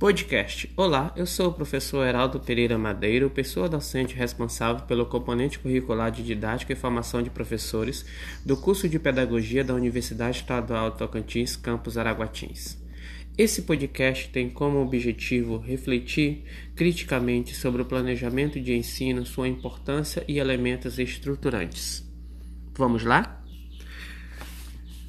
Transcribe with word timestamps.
Podcast. 0.00 0.72
Olá, 0.78 1.12
eu 1.14 1.26
sou 1.26 1.48
o 1.50 1.52
professor 1.52 2.06
Heraldo 2.06 2.40
Pereira 2.40 2.78
Madeiro, 2.78 3.28
pessoa 3.28 3.68
docente 3.68 4.14
responsável 4.14 4.86
pelo 4.86 5.04
componente 5.04 5.58
curricular 5.58 6.10
de 6.10 6.22
didática 6.22 6.72
e 6.72 6.76
formação 6.76 7.22
de 7.22 7.28
professores 7.28 8.06
do 8.42 8.56
curso 8.56 8.88
de 8.88 8.98
Pedagogia 8.98 9.62
da 9.62 9.74
Universidade 9.74 10.38
Estadual 10.38 10.92
Tocantins, 10.92 11.54
campus 11.54 11.98
Araguatins. 11.98 12.78
Esse 13.36 13.60
podcast 13.60 14.30
tem 14.30 14.48
como 14.48 14.78
objetivo 14.78 15.58
refletir 15.58 16.44
criticamente 16.74 17.54
sobre 17.54 17.82
o 17.82 17.84
planejamento 17.84 18.58
de 18.58 18.74
ensino, 18.74 19.26
sua 19.26 19.48
importância 19.48 20.24
e 20.26 20.38
elementos 20.38 20.98
estruturantes. 20.98 22.10
Vamos 22.74 23.04
lá? 23.04 23.44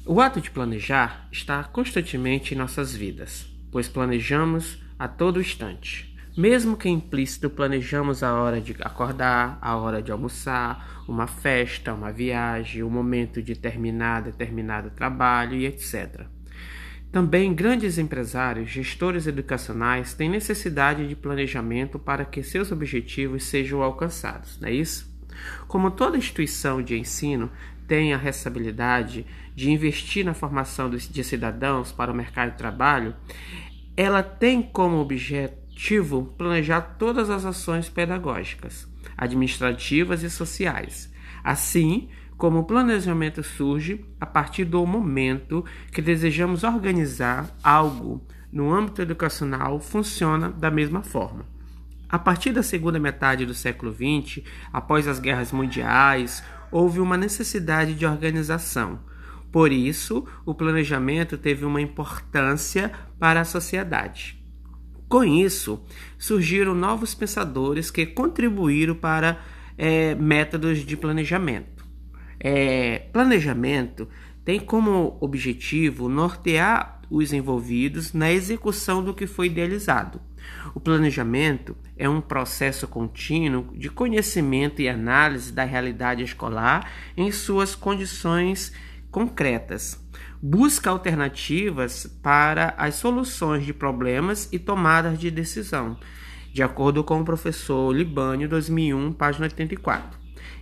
O 0.04 0.20
ato 0.20 0.38
de 0.38 0.50
planejar 0.50 1.30
está 1.32 1.64
constantemente 1.64 2.52
em 2.52 2.58
nossas 2.58 2.94
vidas, 2.94 3.51
pois 3.72 3.88
planejamos 3.88 4.80
a 4.96 5.08
todo 5.08 5.40
instante. 5.40 6.14
Mesmo 6.36 6.76
que 6.76 6.88
implícito, 6.88 7.50
planejamos 7.50 8.22
a 8.22 8.34
hora 8.34 8.60
de 8.60 8.76
acordar, 8.80 9.58
a 9.60 9.76
hora 9.76 10.00
de 10.00 10.12
almoçar, 10.12 11.02
uma 11.08 11.26
festa, 11.26 11.92
uma 11.92 12.12
viagem, 12.12 12.82
o 12.82 12.88
momento 12.88 13.42
de 13.42 13.54
terminar 13.54 14.22
determinado 14.22 14.90
trabalho 14.90 15.56
e 15.56 15.66
etc. 15.66 16.26
Também 17.10 17.52
grandes 17.52 17.98
empresários, 17.98 18.70
gestores 18.70 19.26
educacionais 19.26 20.14
têm 20.14 20.30
necessidade 20.30 21.06
de 21.06 21.14
planejamento 21.14 21.98
para 21.98 22.24
que 22.24 22.42
seus 22.42 22.72
objetivos 22.72 23.44
sejam 23.44 23.82
alcançados, 23.82 24.58
não 24.58 24.68
é 24.68 24.72
isso? 24.72 25.12
Como 25.66 25.90
toda 25.90 26.16
instituição 26.16 26.80
de 26.82 26.96
ensino 26.96 27.50
tem 27.86 28.14
a 28.14 28.16
responsabilidade 28.16 29.26
de 29.54 29.70
investir 29.70 30.24
na 30.24 30.32
formação 30.32 30.88
de 30.88 31.22
cidadãos 31.24 31.92
para 31.92 32.10
o 32.10 32.14
mercado 32.14 32.52
de 32.52 32.56
trabalho, 32.56 33.14
ela 33.96 34.22
tem 34.22 34.62
como 34.62 34.98
objetivo 34.98 36.34
planejar 36.38 36.80
todas 36.98 37.28
as 37.28 37.44
ações 37.44 37.88
pedagógicas, 37.88 38.88
administrativas 39.16 40.22
e 40.22 40.30
sociais. 40.30 41.12
Assim, 41.44 42.08
como 42.36 42.60
o 42.60 42.64
planejamento 42.64 43.42
surge 43.42 44.04
a 44.20 44.26
partir 44.26 44.64
do 44.64 44.84
momento 44.86 45.64
que 45.92 46.02
desejamos 46.02 46.64
organizar 46.64 47.54
algo 47.62 48.26
no 48.50 48.72
âmbito 48.72 49.02
educacional, 49.02 49.80
funciona 49.80 50.50
da 50.50 50.70
mesma 50.70 51.02
forma. 51.02 51.46
A 52.08 52.18
partir 52.18 52.52
da 52.52 52.62
segunda 52.62 52.98
metade 52.98 53.46
do 53.46 53.54
século 53.54 53.92
XX, 53.92 54.44
após 54.72 55.08
as 55.08 55.18
guerras 55.18 55.50
mundiais, 55.52 56.42
houve 56.70 57.00
uma 57.00 57.16
necessidade 57.16 57.94
de 57.94 58.04
organização 58.04 59.00
por 59.52 59.70
isso, 59.70 60.26
o 60.46 60.54
planejamento 60.54 61.36
teve 61.36 61.66
uma 61.66 61.80
importância 61.80 62.90
para 63.18 63.42
a 63.42 63.44
sociedade. 63.44 64.42
Com 65.06 65.22
isso, 65.22 65.84
surgiram 66.18 66.74
novos 66.74 67.14
pensadores 67.14 67.90
que 67.90 68.06
contribuíram 68.06 68.94
para 68.94 69.42
é, 69.76 70.14
métodos 70.14 70.78
de 70.78 70.96
planejamento. 70.96 71.84
É, 72.40 73.00
planejamento 73.12 74.08
tem 74.42 74.58
como 74.58 75.18
objetivo 75.20 76.08
nortear 76.08 77.02
os 77.10 77.34
envolvidos 77.34 78.14
na 78.14 78.32
execução 78.32 79.04
do 79.04 79.12
que 79.12 79.26
foi 79.26 79.48
idealizado. 79.48 80.18
O 80.74 80.80
planejamento 80.80 81.76
é 81.94 82.08
um 82.08 82.22
processo 82.22 82.88
contínuo 82.88 83.68
de 83.76 83.90
conhecimento 83.90 84.80
e 84.80 84.88
análise 84.88 85.52
da 85.52 85.62
realidade 85.62 86.22
escolar 86.22 86.90
em 87.14 87.30
suas 87.30 87.74
condições 87.74 88.72
concretas. 89.12 90.02
Busca 90.42 90.90
alternativas 90.90 92.06
para 92.20 92.74
as 92.76 92.96
soluções 92.96 93.64
de 93.64 93.72
problemas 93.72 94.48
e 94.50 94.58
tomadas 94.58 95.18
de 95.18 95.30
decisão, 95.30 95.96
de 96.52 96.62
acordo 96.62 97.04
com 97.04 97.20
o 97.20 97.24
professor 97.24 97.94
Libânio, 97.94 98.48
2001, 98.48 99.12
página 99.12 99.44
84. 99.44 100.18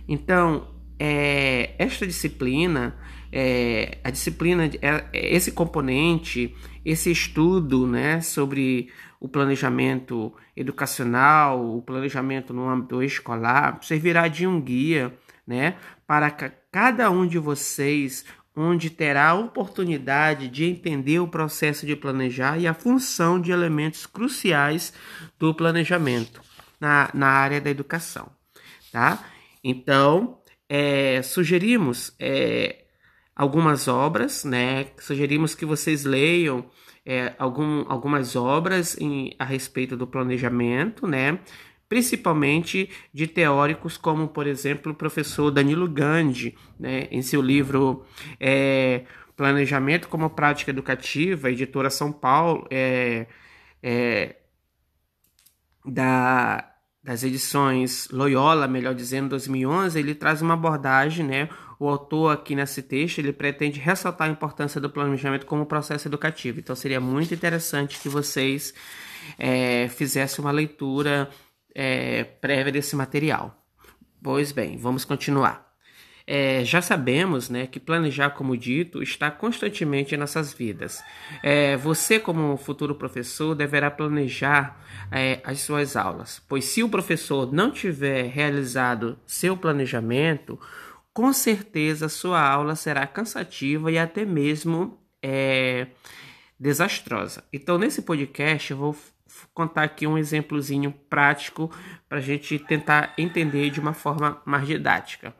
Então, 0.07 0.67
é, 0.99 1.73
esta 1.79 2.05
disciplina, 2.05 2.95
é, 3.31 3.97
a 4.03 4.11
disciplina, 4.11 4.69
é, 4.81 5.09
esse 5.13 5.51
componente, 5.51 6.55
esse 6.85 7.09
estudo 7.09 7.87
né, 7.87 8.21
sobre 8.21 8.89
o 9.19 9.27
planejamento 9.27 10.33
educacional, 10.55 11.77
o 11.77 11.81
planejamento 11.81 12.53
no 12.53 12.69
âmbito 12.69 13.01
escolar, 13.01 13.79
servirá 13.81 14.27
de 14.27 14.45
um 14.45 14.61
guia 14.61 15.13
né, 15.47 15.75
para 16.05 16.29
cada 16.29 17.09
um 17.09 17.25
de 17.25 17.39
vocês 17.39 18.25
onde 18.55 18.89
terá 18.89 19.29
a 19.29 19.35
oportunidade 19.35 20.47
de 20.47 20.65
entender 20.65 21.19
o 21.19 21.27
processo 21.27 21.85
de 21.85 21.95
planejar 21.95 22.59
e 22.59 22.67
a 22.67 22.73
função 22.73 23.39
de 23.39 23.51
elementos 23.51 24.05
cruciais 24.05 24.93
do 25.39 25.53
planejamento 25.53 26.41
na, 26.79 27.09
na 27.13 27.27
área 27.27 27.61
da 27.61 27.69
educação. 27.69 28.29
Tá? 28.91 29.23
Então, 29.63 30.39
é, 30.67 31.21
sugerimos 31.21 32.13
é, 32.19 32.85
algumas 33.35 33.87
obras, 33.87 34.43
né? 34.43 34.87
sugerimos 34.99 35.55
que 35.55 35.65
vocês 35.65 36.03
leiam 36.03 36.65
é, 37.05 37.33
algum, 37.39 37.85
algumas 37.87 38.35
obras 38.35 38.97
em, 38.99 39.33
a 39.39 39.45
respeito 39.45 39.97
do 39.97 40.05
planejamento, 40.05 41.07
né? 41.07 41.39
Principalmente 41.91 42.89
de 43.13 43.27
teóricos 43.27 43.97
como, 43.97 44.29
por 44.29 44.47
exemplo, 44.47 44.93
o 44.93 44.95
professor 44.95 45.51
Danilo 45.51 45.89
Gandhi, 45.89 46.57
né, 46.79 47.09
em 47.11 47.21
seu 47.21 47.41
livro 47.41 48.05
é, 48.39 49.03
Planejamento 49.35 50.07
como 50.07 50.29
Prática 50.29 50.71
Educativa, 50.71 51.51
editora 51.51 51.89
São 51.89 52.09
Paulo, 52.09 52.65
é, 52.71 53.27
é, 53.83 54.37
da, 55.85 56.65
das 57.03 57.25
edições 57.25 58.07
Loyola, 58.09 58.69
melhor 58.69 58.95
dizendo, 58.95 59.27
2011, 59.27 59.99
ele 59.99 60.15
traz 60.15 60.41
uma 60.41 60.53
abordagem, 60.53 61.25
né, 61.25 61.49
o 61.77 61.89
autor 61.89 62.31
aqui 62.31 62.55
nesse 62.55 62.81
texto, 62.81 63.19
ele 63.19 63.33
pretende 63.33 63.81
ressaltar 63.81 64.29
a 64.29 64.31
importância 64.31 64.79
do 64.79 64.89
planejamento 64.89 65.45
como 65.45 65.65
processo 65.65 66.07
educativo. 66.07 66.57
Então, 66.57 66.73
seria 66.73 67.01
muito 67.01 67.33
interessante 67.33 67.99
que 67.99 68.07
vocês 68.07 68.73
é, 69.37 69.89
fizessem 69.89 70.41
uma 70.45 70.51
leitura 70.51 71.29
é, 71.75 72.23
prévia 72.23 72.71
desse 72.71 72.95
material. 72.95 73.57
Pois 74.23 74.51
bem, 74.51 74.77
vamos 74.77 75.03
continuar. 75.03 75.71
É, 76.27 76.63
já 76.63 76.81
sabemos 76.81 77.49
né, 77.49 77.67
que 77.67 77.79
planejar, 77.79 78.29
como 78.29 78.55
dito, 78.55 79.01
está 79.01 79.31
constantemente 79.31 80.13
em 80.13 80.17
nossas 80.17 80.53
vidas. 80.53 81.03
É, 81.43 81.75
você, 81.75 82.19
como 82.19 82.55
futuro 82.57 82.95
professor, 82.95 83.55
deverá 83.55 83.89
planejar 83.89 84.79
é, 85.11 85.41
as 85.43 85.59
suas 85.61 85.95
aulas, 85.95 86.41
pois 86.47 86.65
se 86.65 86.83
o 86.83 86.89
professor 86.89 87.51
não 87.51 87.71
tiver 87.71 88.27
realizado 88.27 89.19
seu 89.25 89.57
planejamento, 89.57 90.59
com 91.13 91.33
certeza 91.33 92.07
sua 92.07 92.41
aula 92.41 92.75
será 92.75 93.05
cansativa 93.05 93.91
e 93.91 93.97
até 93.97 94.23
mesmo 94.23 94.99
é, 95.21 95.87
desastrosa. 96.59 97.43
Então, 97.51 97.77
nesse 97.77 98.03
podcast, 98.03 98.71
eu 98.71 98.77
vou 98.77 98.95
contar 99.53 99.83
aqui 99.83 100.05
um 100.07 100.17
exemplozinho 100.17 100.91
prático 101.09 101.71
para 102.07 102.17
a 102.17 102.21
gente 102.21 102.57
tentar 102.59 103.13
entender 103.17 103.69
de 103.69 103.79
uma 103.79 103.93
forma 103.93 104.41
mais 104.45 104.65
didática. 104.65 105.33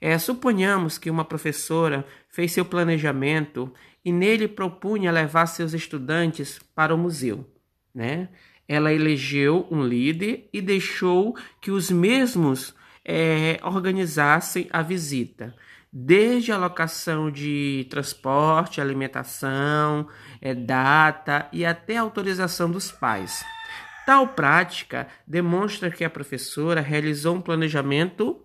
É, 0.00 0.18
suponhamos 0.18 0.98
que 0.98 1.10
uma 1.10 1.24
professora 1.24 2.06
fez 2.28 2.52
seu 2.52 2.64
planejamento 2.64 3.72
e 4.04 4.12
nele 4.12 4.46
propunha 4.46 5.10
levar 5.10 5.46
seus 5.46 5.74
estudantes 5.74 6.60
para 6.74 6.94
o 6.94 6.98
museu. 6.98 7.44
Né? 7.94 8.28
Ela 8.68 8.92
elegeu 8.92 9.66
um 9.70 9.82
líder 9.82 10.48
e 10.52 10.60
deixou 10.60 11.36
que 11.60 11.70
os 11.70 11.90
mesmos 11.90 12.74
é, 13.04 13.58
organizassem 13.62 14.68
a 14.70 14.82
visita 14.82 15.54
desde 15.98 16.52
a 16.52 16.58
locação 16.58 17.30
de 17.30 17.86
transporte, 17.88 18.82
alimentação, 18.82 20.06
é, 20.42 20.54
data 20.54 21.48
e 21.50 21.64
até 21.64 21.96
autorização 21.96 22.70
dos 22.70 22.92
pais. 22.92 23.42
Tal 24.04 24.28
prática 24.28 25.08
demonstra 25.26 25.90
que 25.90 26.04
a 26.04 26.10
professora 26.10 26.82
realizou 26.82 27.36
um 27.36 27.40
planejamento 27.40 28.44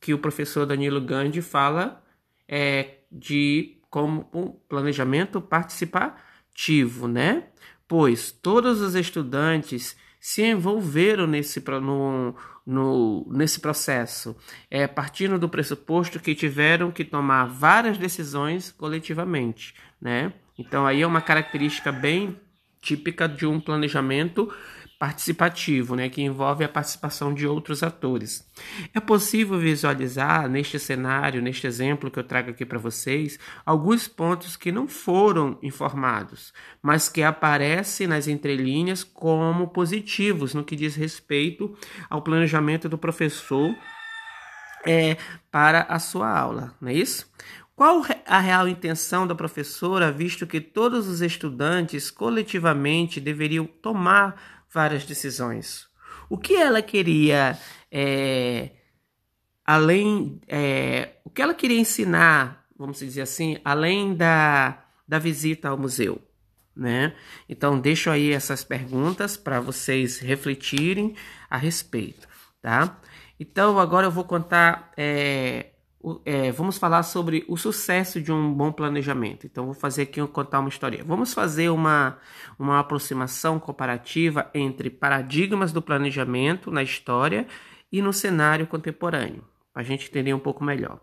que 0.00 0.14
o 0.14 0.18
professor 0.18 0.64
Danilo 0.64 0.98
Gandhi 0.98 1.42
fala 1.42 2.02
é, 2.48 3.00
de 3.12 3.76
como 3.90 4.26
um 4.32 4.48
planejamento 4.48 5.42
participativo, 5.42 7.06
né? 7.06 7.48
Pois 7.86 8.32
todos 8.32 8.80
os 8.80 8.94
estudantes 8.94 9.94
se 10.28 10.42
envolveram 10.42 11.26
nesse, 11.26 11.58
no, 11.80 12.34
no, 12.66 13.26
nesse 13.30 13.60
processo, 13.60 14.36
é, 14.70 14.86
partindo 14.86 15.38
do 15.38 15.48
pressuposto 15.48 16.20
que 16.20 16.34
tiveram 16.34 16.90
que 16.90 17.02
tomar 17.02 17.46
várias 17.46 17.96
decisões 17.96 18.70
coletivamente, 18.70 19.74
né? 19.98 20.34
Então 20.58 20.86
aí 20.86 21.00
é 21.00 21.06
uma 21.06 21.22
característica 21.22 21.90
bem 21.90 22.38
típica 22.78 23.26
de 23.26 23.46
um 23.46 23.58
planejamento 23.58 24.52
participativo, 24.98 25.94
né, 25.94 26.08
que 26.08 26.20
envolve 26.20 26.64
a 26.64 26.68
participação 26.68 27.32
de 27.32 27.46
outros 27.46 27.84
atores. 27.84 28.44
É 28.92 28.98
possível 28.98 29.56
visualizar 29.56 30.48
neste 30.48 30.78
cenário, 30.78 31.40
neste 31.40 31.66
exemplo 31.66 32.10
que 32.10 32.18
eu 32.18 32.24
trago 32.24 32.50
aqui 32.50 32.66
para 32.66 32.78
vocês, 32.78 33.38
alguns 33.64 34.08
pontos 34.08 34.56
que 34.56 34.72
não 34.72 34.88
foram 34.88 35.56
informados, 35.62 36.52
mas 36.82 37.08
que 37.08 37.22
aparecem 37.22 38.08
nas 38.08 38.26
entrelinhas 38.26 39.04
como 39.04 39.68
positivos 39.68 40.52
no 40.52 40.64
que 40.64 40.74
diz 40.74 40.96
respeito 40.96 41.76
ao 42.10 42.20
planejamento 42.20 42.88
do 42.88 42.98
professor 42.98 43.72
é, 44.84 45.16
para 45.50 45.82
a 45.82 45.98
sua 46.00 46.28
aula, 46.28 46.74
não 46.80 46.88
é 46.88 46.94
isso? 46.94 47.30
Qual 47.78 48.04
a 48.26 48.40
real 48.40 48.66
intenção 48.66 49.24
da 49.24 49.36
professora, 49.36 50.10
visto 50.10 50.48
que 50.48 50.60
todos 50.60 51.06
os 51.06 51.20
estudantes 51.20 52.10
coletivamente 52.10 53.20
deveriam 53.20 53.64
tomar 53.66 54.64
várias 54.68 55.04
decisões. 55.04 55.86
O 56.28 56.36
que 56.36 56.56
ela 56.56 56.82
queria, 56.82 57.56
é, 57.88 58.70
além, 59.64 60.40
é, 60.48 61.20
o 61.22 61.30
que 61.30 61.40
ela 61.40 61.54
queria 61.54 61.78
ensinar, 61.78 62.66
vamos 62.76 62.98
dizer 62.98 63.20
assim, 63.22 63.58
além 63.64 64.12
da, 64.12 64.84
da 65.06 65.20
visita 65.20 65.68
ao 65.68 65.78
museu, 65.78 66.20
né? 66.74 67.14
Então 67.48 67.78
deixo 67.78 68.10
aí 68.10 68.32
essas 68.32 68.64
perguntas 68.64 69.36
para 69.36 69.60
vocês 69.60 70.18
refletirem 70.18 71.14
a 71.48 71.56
respeito, 71.56 72.26
tá? 72.60 72.98
Então 73.38 73.78
agora 73.78 74.08
eu 74.08 74.10
vou 74.10 74.24
contar 74.24 74.90
é, 74.96 75.66
é, 76.24 76.52
vamos 76.52 76.78
falar 76.78 77.02
sobre 77.02 77.44
o 77.48 77.56
sucesso 77.56 78.20
de 78.20 78.30
um 78.30 78.52
bom 78.52 78.70
planejamento. 78.70 79.46
Então, 79.46 79.66
vou 79.66 79.74
fazer 79.74 80.02
aqui 80.02 80.24
contar 80.28 80.60
uma 80.60 80.68
história. 80.68 81.02
Vamos 81.04 81.34
fazer 81.34 81.70
uma, 81.70 82.18
uma 82.58 82.78
aproximação 82.78 83.58
comparativa 83.58 84.48
entre 84.54 84.90
paradigmas 84.90 85.72
do 85.72 85.82
planejamento 85.82 86.70
na 86.70 86.82
história 86.82 87.46
e 87.90 88.00
no 88.00 88.12
cenário 88.12 88.66
contemporâneo, 88.66 89.42
para 89.72 89.82
a 89.82 89.84
gente 89.84 90.08
entender 90.08 90.34
um 90.34 90.38
pouco 90.38 90.62
melhor. 90.62 91.00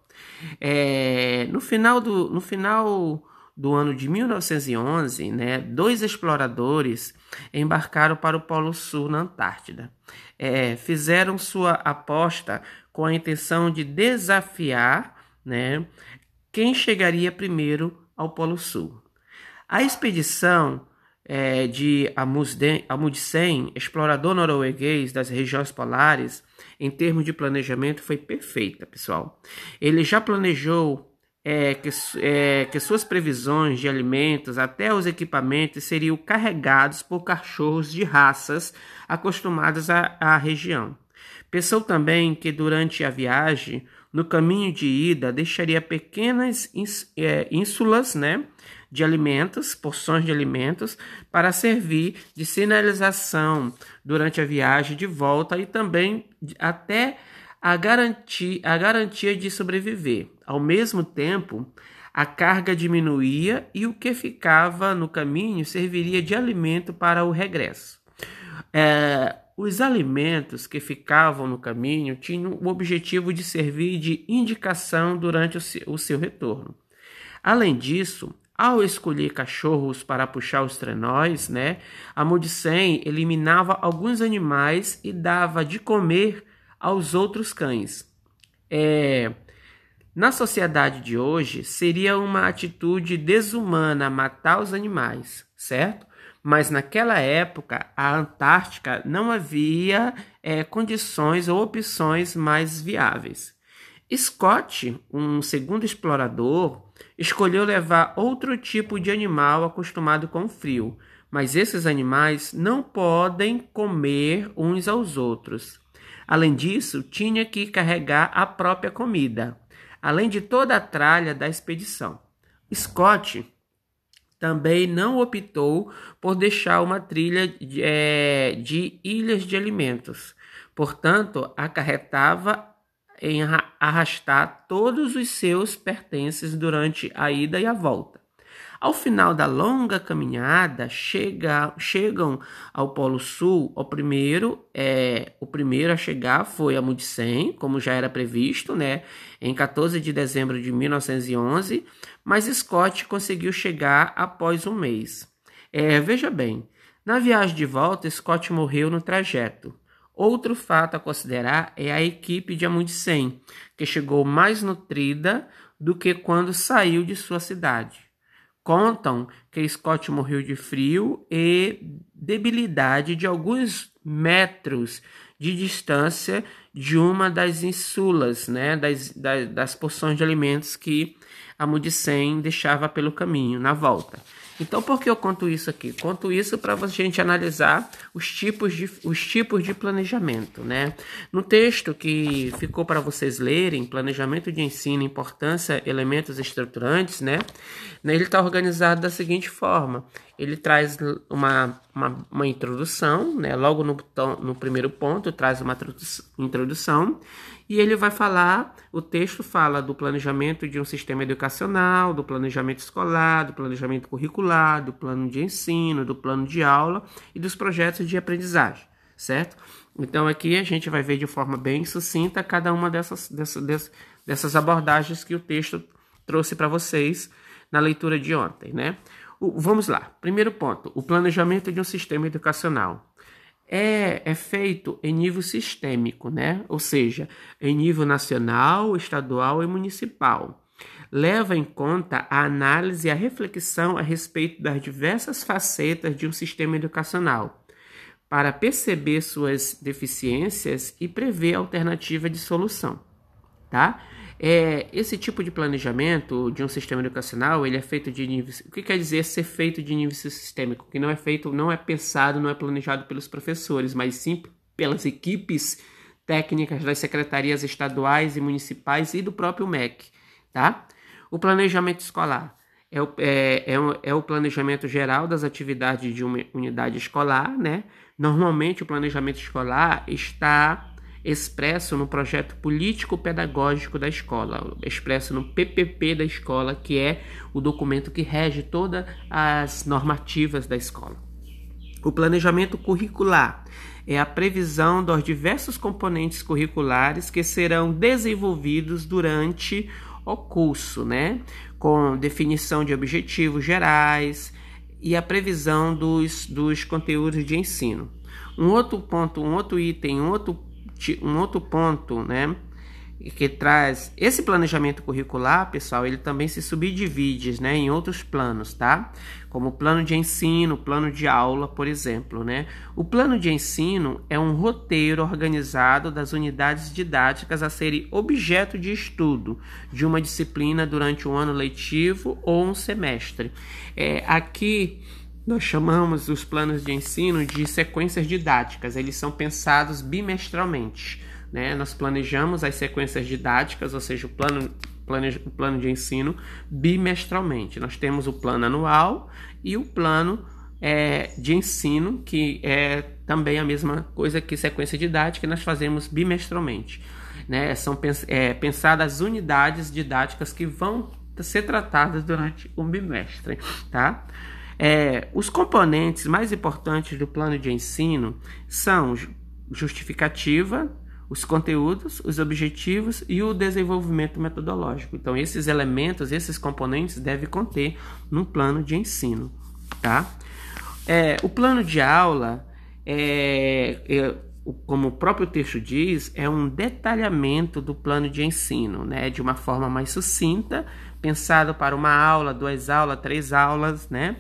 É, 0.61 1.47
no 1.51 1.59
final 1.59 1.99
do, 1.99 2.29
no 2.29 2.39
final 2.39 3.21
do 3.55 3.73
ano 3.73 3.95
de 3.95 4.09
1911, 4.09 5.31
né, 5.31 5.59
dois 5.59 6.01
exploradores 6.01 7.13
embarcaram 7.53 8.15
para 8.15 8.35
o 8.35 8.41
Polo 8.41 8.73
Sul, 8.73 9.07
na 9.07 9.19
Antártida. 9.19 9.91
É, 10.37 10.75
fizeram 10.75 11.37
sua 11.37 11.73
aposta 11.73 12.61
com 12.91 13.05
a 13.05 13.13
intenção 13.13 13.71
de 13.71 13.83
desafiar 13.83 15.15
né, 15.45 15.85
quem 16.51 16.73
chegaria 16.73 17.31
primeiro 17.31 18.05
ao 18.15 18.31
Polo 18.31 18.57
Sul. 18.57 19.01
A 19.69 19.81
expedição 19.81 20.85
é, 21.23 21.65
de 21.65 22.11
Amundsen, 22.87 23.71
explorador 23.73 24.35
norueguês 24.35 25.11
das 25.11 25.29
regiões 25.29 25.71
polares, 25.71 26.43
em 26.79 26.91
termos 26.91 27.25
de 27.25 27.33
planejamento, 27.33 28.03
foi 28.03 28.17
perfeita, 28.17 28.85
pessoal. 28.85 29.41
Ele 29.79 30.03
já 30.03 30.21
planejou 30.21 31.14
é, 31.47 31.75
que, 31.75 31.89
é, 32.17 32.65
que 32.71 32.79
suas 32.79 33.03
previsões 33.03 33.79
de 33.79 33.87
alimentos 33.87 34.57
até 34.57 34.91
os 34.91 35.05
equipamentos 35.05 35.83
seriam 35.83 36.17
carregados 36.17 37.03
por 37.03 37.23
cachorros 37.23 37.91
de 37.91 38.03
raças 38.03 38.73
acostumadas 39.07 39.91
à, 39.91 40.17
à 40.19 40.37
região. 40.37 40.97
Pensou 41.51 41.79
também 41.79 42.33
que 42.33 42.51
durante 42.51 43.03
a 43.03 43.11
viagem, 43.11 43.85
no 44.11 44.25
caminho 44.25 44.73
de 44.73 44.87
ida, 44.87 45.31
deixaria 45.31 45.79
pequenas 45.79 46.67
é, 47.15 47.47
ínsulas 47.51 48.15
né, 48.15 48.43
de 48.91 49.03
alimentos, 49.03 49.75
porções 49.75 50.25
de 50.25 50.31
alimentos, 50.31 50.97
para 51.31 51.51
servir 51.51 52.15
de 52.35 52.43
sinalização 52.43 53.71
durante 54.03 54.41
a 54.41 54.45
viagem 54.45 54.97
de 54.97 55.05
volta 55.05 55.57
e 55.59 55.65
também 55.67 56.25
até 56.57 57.17
a 57.65 57.75
garantia, 57.77 58.59
a 58.61 58.77
garantia 58.77 59.35
de 59.35 59.49
sobreviver. 59.49 60.27
Ao 60.45 60.59
mesmo 60.59 61.03
tempo, 61.03 61.65
a 62.13 62.23
carga 62.23 62.75
diminuía 62.75 63.67
e 63.73 63.87
o 63.87 63.93
que 63.95 64.13
ficava 64.13 64.93
no 64.93 65.09
caminho 65.09 65.65
serviria 65.65 66.21
de 66.21 66.35
alimento 66.35 66.93
para 66.93 67.25
o 67.25 67.31
regresso. 67.31 67.99
É, 68.71 69.35
os 69.57 69.81
alimentos 69.81 70.67
que 70.67 70.79
ficavam 70.79 71.47
no 71.47 71.57
caminho 71.57 72.15
tinham 72.15 72.51
o 72.51 72.67
objetivo 72.67 73.33
de 73.33 73.43
servir 73.43 73.97
de 73.97 74.23
indicação 74.27 75.17
durante 75.17 75.57
o 75.87 75.97
seu 75.97 76.19
retorno. 76.19 76.75
Além 77.43 77.75
disso, 77.75 78.31
ao 78.55 78.83
escolher 78.83 79.33
cachorros 79.33 80.03
para 80.03 80.27
puxar 80.27 80.61
os 80.61 80.77
trenóis, 80.77 81.49
né, 81.49 81.77
a 82.15 82.23
Mudicem 82.23 83.01
eliminava 83.03 83.75
alguns 83.81 84.21
animais 84.21 84.99
e 85.03 85.11
dava 85.11 85.65
de 85.65 85.79
comer 85.79 86.45
aos 86.79 87.13
outros 87.13 87.53
cães. 87.53 88.09
É, 88.69 89.33
na 90.15 90.31
sociedade 90.31 91.01
de 91.01 91.17
hoje, 91.17 91.63
seria 91.63 92.17
uma 92.17 92.47
atitude 92.47 93.17
desumana 93.17 94.09
matar 94.09 94.61
os 94.61 94.73
animais, 94.73 95.45
certo? 95.57 96.05
mas 96.47 96.69
naquela 96.69 97.17
época 97.17 97.87
a 97.97 98.15
Antártica 98.15 99.01
não 99.03 99.31
havia 99.31 100.13
é, 100.43 100.63
condições 100.63 101.47
ou 101.47 101.59
opções 101.63 102.35
mais 102.35 102.79
viáveis. 102.79 103.55
Scott, 104.15 105.01
um 105.11 105.41
segundo 105.41 105.83
explorador, 105.83 106.83
escolheu 107.17 107.65
levar 107.65 108.13
outro 108.15 108.55
tipo 108.59 108.99
de 108.99 109.09
animal 109.09 109.63
acostumado 109.63 110.27
com 110.27 110.43
o 110.43 110.47
frio, 110.47 110.95
mas 111.31 111.55
esses 111.55 111.87
animais 111.87 112.53
não 112.53 112.83
podem 112.83 113.57
comer 113.57 114.51
uns 114.55 114.87
aos 114.87 115.17
outros. 115.17 115.79
Além 116.27 116.55
disso, 116.55 117.03
tinha 117.03 117.45
que 117.45 117.67
carregar 117.67 118.31
a 118.33 118.45
própria 118.45 118.91
comida, 118.91 119.59
além 120.01 120.29
de 120.29 120.41
toda 120.41 120.75
a 120.75 120.79
tralha 120.79 121.33
da 121.33 121.47
expedição. 121.47 122.19
Scott 122.73 123.45
também 124.39 124.87
não 124.87 125.19
optou 125.19 125.91
por 126.19 126.35
deixar 126.35 126.81
uma 126.81 126.99
trilha 126.99 127.47
de, 127.47 127.81
é, 127.81 128.55
de 128.61 128.99
ilhas 129.03 129.43
de 129.43 129.55
alimentos. 129.55 130.35
Portanto, 130.73 131.53
acarretava 131.55 132.75
em 133.21 133.41
arrastar 133.79 134.65
todos 134.67 135.15
os 135.15 135.29
seus 135.29 135.75
pertences 135.75 136.55
durante 136.55 137.11
a 137.15 137.31
ida 137.31 137.59
e 137.59 137.65
a 137.65 137.73
volta. 137.73 138.24
Ao 138.79 138.93
final 138.93 139.33
da 139.33 139.45
longa 139.45 139.99
caminhada, 139.99 140.89
chega, 140.89 141.73
chegam 141.77 142.39
ao 142.73 142.93
Polo 142.93 143.19
Sul. 143.19 143.71
O 143.75 143.85
primeiro, 143.85 144.65
é, 144.73 145.33
o 145.39 145.47
primeiro 145.47 145.93
a 145.93 145.97
chegar 145.97 146.45
foi 146.45 146.75
a 146.75 146.83
como 147.57 147.79
já 147.79 147.93
era 147.93 148.09
previsto, 148.09 148.75
né, 148.75 149.03
em 149.41 149.53
14 149.53 149.99
de 149.99 150.13
dezembro 150.13 150.61
de 150.61 150.71
1911, 150.71 151.85
mas 152.23 152.45
Scott 152.45 153.05
conseguiu 153.05 153.51
chegar 153.51 154.13
após 154.15 154.67
um 154.67 154.73
mês. 154.73 155.27
É, 155.71 155.99
veja 155.99 156.29
bem, 156.29 156.67
na 157.05 157.19
viagem 157.19 157.55
de 157.55 157.65
volta, 157.65 158.09
Scott 158.09 158.51
morreu 158.51 158.89
no 158.89 159.01
trajeto. 159.01 159.73
Outro 160.13 160.55
fato 160.55 160.95
a 160.95 160.99
considerar 160.99 161.73
é 161.75 161.91
a 161.91 162.01
equipe 162.01 162.55
de 162.55 162.65
Amundsen, 162.65 163.41
que 163.75 163.85
chegou 163.85 164.23
mais 164.23 164.63
nutrida 164.63 165.47
do 165.79 165.93
que 165.93 166.13
quando 166.13 166.53
saiu 166.53 167.03
de 167.03 167.15
sua 167.15 167.39
cidade. 167.39 168.04
Contam 168.65 169.27
que 169.51 169.69
Scott 169.69 170.09
morreu 170.09 170.41
de 170.41 170.55
frio 170.55 171.23
e 171.29 171.79
debilidade 172.15 173.15
de 173.15 173.27
alguns 173.27 173.93
metros 174.03 175.03
de 175.37 175.55
distância 175.55 176.43
de 176.73 176.97
uma 176.97 177.29
das 177.29 177.61
insulas, 177.61 178.47
né, 178.47 178.75
das, 178.75 179.11
das, 179.11 179.47
das 179.49 179.75
porções 179.75 180.17
de 180.17 180.23
alimentos 180.23 180.75
que 180.75 181.15
a 181.59 181.67
Mudicem 181.67 182.41
deixava 182.41 182.89
pelo 182.89 183.11
caminho, 183.11 183.59
na 183.59 183.71
volta. 183.71 184.19
Então, 184.59 184.81
por 184.81 184.99
que 184.99 185.09
eu 185.09 185.15
conto 185.15 185.49
isso 185.49 185.69
aqui? 185.69 185.91
Conto 185.91 186.31
isso 186.31 186.57
para 186.57 186.73
a 186.73 186.87
gente 186.87 187.19
analisar 187.19 187.89
os 188.13 188.27
tipos, 188.31 188.73
de, 188.73 188.89
os 189.03 189.19
tipos 189.25 189.63
de 189.63 189.73
planejamento, 189.73 190.61
né? 190.61 190.93
No 191.31 191.43
texto 191.43 191.93
que 191.93 192.53
ficou 192.57 192.85
para 192.85 193.01
vocês 193.01 193.37
lerem, 193.39 193.85
Planejamento 193.85 194.51
de 194.51 194.61
Ensino, 194.61 195.03
Importância, 195.03 195.83
Elementos 195.85 196.39
Estruturantes, 196.39 197.19
né? 197.19 197.39
Ele 198.03 198.23
está 198.23 198.41
organizado 198.41 199.01
da 199.01 199.09
seguinte 199.09 199.49
forma. 199.49 200.05
Ele 200.39 200.55
traz 200.55 200.97
uma, 201.29 201.81
uma, 201.95 202.17
uma 202.29 202.45
introdução, 202.45 203.33
né? 203.35 203.55
Logo 203.55 203.81
no, 203.83 203.97
no 204.41 204.53
primeiro 204.53 204.89
ponto, 204.89 205.31
traz 205.31 205.61
uma 205.61 205.77
introdução 206.37 207.21
e 207.69 207.79
ele 207.79 207.95
vai 207.95 208.11
falar, 208.11 208.75
o 208.91 209.01
texto 209.01 209.41
fala 209.41 209.81
do 209.81 209.95
planejamento 209.95 210.67
de 210.67 210.79
um 210.79 210.83
sistema 210.85 211.23
educacional, 211.23 212.13
do 212.13 212.23
planejamento 212.23 212.79
escolar, 212.79 213.45
do 213.45 213.53
planejamento 213.53 214.09
curricular, 214.09 214.83
do 214.83 214.91
plano 214.91 215.29
de 215.29 215.41
ensino, 215.41 216.03
do 216.03 216.13
plano 216.13 216.45
de 216.45 216.61
aula 216.61 217.03
e 217.33 217.39
dos 217.39 217.55
projetos 217.55 218.07
de 218.07 218.17
aprendizagem, 218.17 218.85
certo? 219.15 219.55
Então 219.97 220.27
aqui 220.27 220.57
a 220.57 220.63
gente 220.63 220.89
vai 220.89 221.01
ver 221.01 221.17
de 221.17 221.25
forma 221.25 221.55
bem 221.55 221.85
sucinta 221.85 222.43
cada 222.43 222.73
uma 222.73 222.89
dessas, 222.89 223.29
dessas, 223.29 223.91
dessas 224.25 224.55
abordagens 224.55 225.23
que 225.23 225.33
o 225.33 225.39
texto 225.39 225.81
trouxe 226.25 226.55
para 226.55 226.67
vocês 226.67 227.31
na 227.71 227.79
leitura 227.79 228.19
de 228.19 228.35
ontem, 228.35 228.73
né? 228.73 228.97
O, 229.39 229.59
vamos 229.59 229.87
lá. 229.87 230.15
Primeiro 230.21 230.51
ponto, 230.51 230.91
o 230.95 231.03
planejamento 231.03 231.71
de 231.71 231.79
um 231.79 231.83
sistema 231.83 232.27
educacional. 232.27 233.13
é, 233.67 234.21
é 234.25 234.35
feito 234.35 234.99
em 235.01 235.13
nível 235.13 235.41
sistêmico, 235.41 236.29
né? 236.29 236.63
ou 236.69 236.79
seja, 236.79 237.27
em 237.59 237.75
nível 237.75 238.05
nacional, 238.05 238.95
estadual 238.95 239.63
e 239.63 239.67
municipal. 239.67 240.61
Leva 241.11 241.55
em 241.55 241.63
conta 241.63 242.27
a 242.29 242.43
análise 242.43 243.07
e 243.07 243.11
a 243.11 243.15
reflexão 243.15 243.97
a 243.97 244.01
respeito 244.01 244.61
das 244.61 244.81
diversas 244.81 245.43
facetas 245.43 246.15
de 246.15 246.27
um 246.27 246.31
sistema 246.31 246.75
educacional, 246.75 247.65
para 248.29 248.51
perceber 248.51 249.21
suas 249.21 249.79
deficiências 249.81 250.95
e 250.99 251.07
prever 251.07 251.55
alternativa 251.55 252.29
de 252.29 252.37
solução. 252.37 252.99
Tá? 253.75 253.99
É, 254.39 254.87
esse 254.93 255.17
tipo 255.17 255.43
de 255.43 255.51
planejamento 255.51 256.49
de 256.49 256.63
um 256.63 256.67
sistema 256.69 257.01
educacional, 257.01 257.67
ele 257.67 257.75
é 257.75 257.81
feito 257.81 258.09
de 258.09 258.25
nível. 258.25 258.53
O 258.65 258.71
que 258.71 258.81
quer 258.81 258.97
dizer 258.97 259.25
ser 259.25 259.43
feito 259.43 259.83
de 259.83 259.93
nível 259.93 260.15
sistêmico? 260.15 260.87
Que 260.89 260.97
não 260.97 261.09
é 261.09 261.15
feito, 261.17 261.51
não 261.51 261.69
é 261.69 261.75
pensado, 261.75 262.39
não 262.39 262.49
é 262.49 262.53
planejado 262.53 263.03
pelos 263.03 263.27
professores, 263.27 263.93
mas 263.93 264.15
sim 264.15 264.43
pelas 264.77 265.05
equipes 265.05 265.83
técnicas 266.25 266.85
das 266.85 266.99
secretarias 266.99 267.63
estaduais 267.63 268.37
e 268.37 268.41
municipais 268.41 269.13
e 269.13 269.21
do 269.21 269.29
próprio 269.29 269.67
MEC, 269.67 270.05
tá? 270.53 270.87
O 271.29 271.37
planejamento 271.37 271.99
escolar 271.99 272.57
é 272.89 273.01
o, 273.01 273.09
é, 273.17 273.73
é, 273.73 273.77
o, 273.77 273.99
é 274.01 274.13
o 274.13 274.23
planejamento 274.23 274.87
geral 274.87 275.27
das 275.27 275.43
atividades 275.43 276.15
de 276.15 276.23
uma 276.23 276.39
unidade 276.53 276.97
escolar, 276.97 277.57
né? 277.57 277.83
Normalmente 278.17 278.83
o 278.83 278.85
planejamento 278.85 279.35
escolar 279.35 280.05
está 280.07 280.94
expresso 281.25 281.97
no 281.97 282.05
projeto 282.05 282.55
político-pedagógico 282.57 283.97
da 283.97 284.07
escola, 284.07 284.77
expresso 284.83 285.33
no 285.33 285.43
PPP 285.43 286.13
da 286.13 286.23
escola, 286.23 286.75
que 286.75 286.99
é 286.99 287.23
o 287.51 287.59
documento 287.59 288.11
que 288.11 288.21
rege 288.21 288.61
todas 288.61 289.05
as 289.27 289.87
normativas 289.87 290.67
da 290.67 290.75
escola. 290.75 291.17
O 292.03 292.11
planejamento 292.11 292.77
curricular 292.77 293.65
é 294.05 294.19
a 294.19 294.25
previsão 294.25 295.03
dos 295.03 295.23
diversos 295.23 295.77
componentes 295.77 296.43
curriculares 296.43 297.31
que 297.31 297.41
serão 297.41 297.91
desenvolvidos 297.91 299.03
durante 299.03 299.89
o 300.23 300.37
curso, 300.37 301.03
né? 301.03 301.41
Com 301.79 302.15
definição 302.15 302.85
de 302.85 302.93
objetivos 302.93 303.65
gerais 303.65 304.53
e 305.01 305.15
a 305.15 305.23
previsão 305.23 305.95
dos, 305.95 306.45
dos 306.45 306.83
conteúdos 306.83 307.43
de 307.43 307.57
ensino. 307.57 308.11
Um 308.55 308.67
outro 308.67 308.99
ponto, 308.99 309.41
um 309.41 309.55
outro 309.55 309.79
item, 309.79 310.21
um 310.21 310.29
outro 310.29 310.59
um 311.21 311.37
outro 311.37 311.61
ponto, 311.61 312.23
né? 312.23 312.55
que 313.31 313.47
traz 313.47 314.11
esse 314.17 314.43
planejamento 314.43 315.01
curricular, 315.01 315.71
pessoal, 315.71 316.05
ele 316.05 316.17
também 316.17 316.47
se 316.47 316.61
subdivide, 316.61 317.61
né, 317.61 317.75
em 317.75 317.89
outros 317.89 318.21
planos, 318.21 318.73
tá? 318.73 319.11
Como 319.49 319.71
plano 319.71 320.03
de 320.03 320.15
ensino, 320.15 320.77
plano 320.77 321.09
de 321.09 321.27
aula, 321.27 321.67
por 321.67 321.87
exemplo, 321.87 322.43
né? 322.43 322.67
O 322.93 323.05
plano 323.05 323.39
de 323.39 323.49
ensino 323.49 324.21
é 324.29 324.37
um 324.37 324.53
roteiro 324.53 325.23
organizado 325.23 326.11
das 326.11 326.33
unidades 326.33 326.93
didáticas 326.93 327.63
a 327.63 327.69
serem 327.69 328.07
objeto 328.11 328.77
de 328.77 328.91
estudo 328.91 329.57
de 329.93 330.05
uma 330.05 330.21
disciplina 330.21 330.85
durante 330.85 331.27
um 331.27 331.35
ano 331.35 331.53
letivo 331.53 332.37
ou 332.43 332.65
um 332.65 332.75
semestre. 332.75 333.51
É, 333.95 334.23
aqui 334.27 335.01
nós 335.45 335.63
chamamos 335.63 336.27
os 336.27 336.43
planos 336.43 336.83
de 336.83 336.91
ensino 336.91 337.45
de 337.45 337.67
sequências 337.67 338.27
didáticas, 338.27 338.95
eles 338.95 339.15
são 339.15 339.31
pensados 339.31 340.01
bimestralmente. 340.01 341.23
Né? 341.51 341.75
Nós 341.75 341.93
planejamos 341.93 342.63
as 342.63 342.75
sequências 342.75 343.27
didáticas, 343.27 343.93
ou 343.93 343.99
seja, 343.99 344.25
o 344.25 344.29
plano, 344.29 344.71
plane, 345.05 345.41
o 345.45 345.51
plano 345.51 345.79
de 345.79 345.89
ensino, 345.89 346.35
bimestralmente. 346.69 347.79
Nós 347.79 347.95
temos 347.95 348.27
o 348.27 348.33
plano 348.33 348.65
anual 348.65 349.29
e 349.63 349.77
o 349.77 349.85
plano 349.85 350.43
é, 350.81 351.31
de 351.37 351.53
ensino, 351.53 352.23
que 352.25 352.59
é 352.63 353.03
também 353.25 353.59
a 353.59 353.63
mesma 353.63 354.07
coisa 354.15 354.41
que 354.41 354.57
sequência 354.57 354.97
didática, 354.97 355.47
nós 355.47 355.61
fazemos 355.61 356.07
bimestralmente. 356.07 357.03
Né? 357.47 357.73
São 357.75 357.97
é, 358.27 358.53
pensadas 358.53 359.21
unidades 359.21 359.91
didáticas 359.91 360.51
que 360.51 360.65
vão 360.65 361.11
ser 361.39 361.63
tratadas 361.63 362.23
durante 362.23 362.71
um 362.75 362.85
bimestre. 362.85 363.59
Tá? 363.91 364.25
É, 364.77 365.29
os 365.33 365.49
componentes 365.49 366.25
mais 366.25 366.51
importantes 366.51 367.17
do 367.17 367.25
plano 367.25 367.57
de 367.57 367.71
ensino 367.71 368.37
são 368.67 369.15
justificativa, 369.71 370.91
os 371.29 371.43
conteúdos, 371.43 372.21
os 372.23 372.37
objetivos 372.39 373.23
e 373.27 373.41
o 373.41 373.53
desenvolvimento 373.53 374.39
metodológico. 374.39 375.15
Então, 375.15 375.35
esses 375.35 375.67
elementos, 375.67 376.31
esses 376.31 376.57
componentes 376.57 377.19
devem 377.19 377.49
conter 377.49 377.97
no 378.29 378.45
plano 378.45 378.83
de 378.83 378.95
ensino, 378.95 379.51
tá? 380.01 380.29
É, 381.07 381.37
o 381.41 381.49
plano 381.49 381.83
de 381.83 382.01
aula, 382.01 382.67
é, 383.05 384.01
é, 384.07 384.35
como 384.73 385.09
o 385.09 385.11
próprio 385.11 385.45
texto 385.45 385.79
diz, 385.79 386.31
é 386.33 386.49
um 386.49 386.67
detalhamento 386.67 387.81
do 387.81 387.93
plano 387.93 388.29
de 388.29 388.43
ensino, 388.43 389.05
né? 389.05 389.29
De 389.29 389.41
uma 389.41 389.55
forma 389.55 389.89
mais 389.89 390.09
sucinta, 390.09 390.85
pensado 391.21 391.75
para 391.75 391.95
uma 391.95 392.13
aula, 392.13 392.53
duas 392.53 392.89
aulas, 392.89 393.19
três 393.19 393.53
aulas, 393.53 394.09
né? 394.09 394.37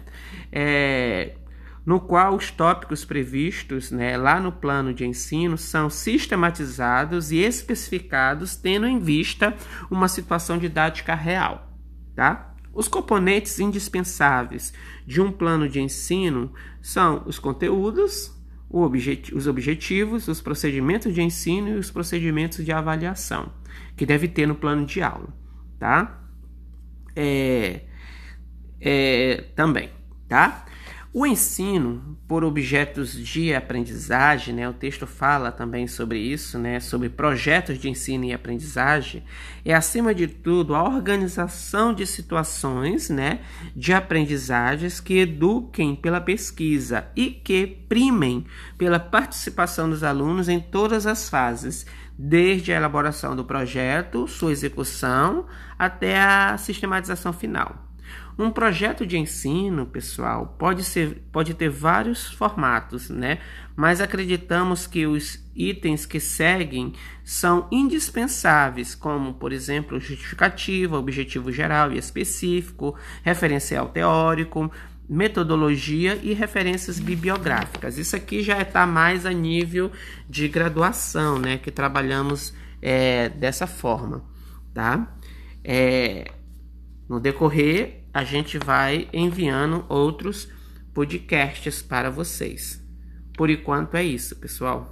É, 0.51 1.35
no 1.85 1.99
qual 1.99 2.35
os 2.35 2.49
tópicos 2.49 3.05
previstos 3.05 3.91
né, 3.91 4.17
lá 4.17 4.39
no 4.39 4.51
plano 4.51 4.91
de 4.91 5.05
ensino 5.05 5.57
são 5.57 5.89
sistematizados 5.89 7.31
e 7.31 7.37
especificados, 7.37 8.55
tendo 8.55 8.87
em 8.87 8.99
vista 8.99 9.55
uma 9.91 10.07
situação 10.07 10.57
didática 10.57 11.13
real. 11.13 11.71
Tá? 12.15 12.55
Os 12.73 12.87
componentes 12.87 13.59
indispensáveis 13.59 14.73
de 15.05 15.21
um 15.21 15.31
plano 15.31 15.69
de 15.69 15.79
ensino 15.79 16.51
são 16.81 17.21
os 17.25 17.37
conteúdos, 17.37 18.33
os 18.69 19.47
objetivos, 19.47 20.27
os 20.27 20.41
procedimentos 20.41 21.13
de 21.13 21.21
ensino 21.21 21.69
e 21.69 21.75
os 21.75 21.91
procedimentos 21.91 22.63
de 22.63 22.71
avaliação, 22.71 23.51
que 23.95 24.05
deve 24.05 24.27
ter 24.27 24.47
no 24.47 24.55
plano 24.55 24.85
de 24.85 25.01
aula. 25.01 25.33
Tá? 25.79 26.25
é, 27.15 27.81
é, 28.81 29.45
também, 29.55 29.89
tá? 30.27 30.65
O 31.17 31.25
ensino 31.25 32.17
por 32.27 32.43
objetos 32.43 33.13
de 33.13 33.53
aprendizagem, 33.53 34.53
né, 34.53 34.67
o 34.67 34.73
texto 34.73 35.07
fala 35.07 35.49
também 35.49 35.87
sobre 35.87 36.19
isso, 36.19 36.59
né, 36.59 36.81
sobre 36.81 37.07
projetos 37.07 37.79
de 37.79 37.89
ensino 37.89 38.25
e 38.25 38.33
aprendizagem, 38.33 39.23
é 39.63 39.73
acima 39.73 40.13
de 40.13 40.27
tudo 40.27 40.75
a 40.75 40.83
organização 40.83 41.93
de 41.93 42.05
situações 42.05 43.09
né, 43.09 43.39
de 43.73 43.93
aprendizagens 43.93 44.99
que 44.99 45.19
eduquem 45.19 45.95
pela 45.95 46.19
pesquisa 46.19 47.07
e 47.15 47.31
que 47.31 47.65
primem 47.65 48.45
pela 48.77 48.99
participação 48.99 49.89
dos 49.89 50.03
alunos 50.03 50.49
em 50.49 50.59
todas 50.59 51.07
as 51.07 51.29
fases, 51.29 51.85
desde 52.19 52.73
a 52.73 52.75
elaboração 52.75 53.37
do 53.37 53.45
projeto, 53.45 54.27
sua 54.27 54.51
execução, 54.51 55.45
até 55.79 56.19
a 56.19 56.57
sistematização 56.57 57.31
final. 57.31 57.84
Um 58.37 58.51
projeto 58.51 59.05
de 59.05 59.17
ensino, 59.17 59.85
pessoal, 59.85 60.55
pode, 60.59 60.83
ser, 60.83 61.23
pode 61.31 61.53
ter 61.53 61.69
vários 61.69 62.27
formatos, 62.33 63.09
né? 63.09 63.39
Mas 63.75 64.01
acreditamos 64.01 64.85
que 64.85 65.07
os 65.07 65.39
itens 65.55 66.05
que 66.05 66.19
seguem 66.19 66.93
são 67.23 67.67
indispensáveis, 67.71 68.93
como, 68.93 69.33
por 69.35 69.53
exemplo, 69.53 69.99
justificativa, 69.99 70.97
objetivo 70.97 71.51
geral 71.51 71.93
e 71.93 71.97
específico, 71.97 72.95
referencial 73.23 73.87
teórico, 73.87 74.69
metodologia 75.07 76.19
e 76.21 76.33
referências 76.33 76.99
bibliográficas. 76.99 77.97
Isso 77.97 78.15
aqui 78.15 78.41
já 78.43 78.61
está 78.61 78.85
mais 78.85 79.25
a 79.25 79.31
nível 79.31 79.91
de 80.29 80.47
graduação, 80.47 81.39
né? 81.39 81.57
Que 81.57 81.71
trabalhamos 81.71 82.53
é, 82.81 83.29
dessa 83.29 83.65
forma, 83.65 84.23
tá? 84.73 85.15
É, 85.63 86.31
no 87.07 87.19
decorrer, 87.19 88.03
a 88.13 88.23
gente 88.23 88.57
vai 88.57 89.07
enviando 89.13 89.85
outros 89.87 90.47
podcasts 90.93 91.81
para 91.81 92.09
vocês. 92.09 92.81
Por 93.37 93.49
enquanto 93.49 93.95
é 93.95 94.03
isso, 94.03 94.35
pessoal. 94.37 94.83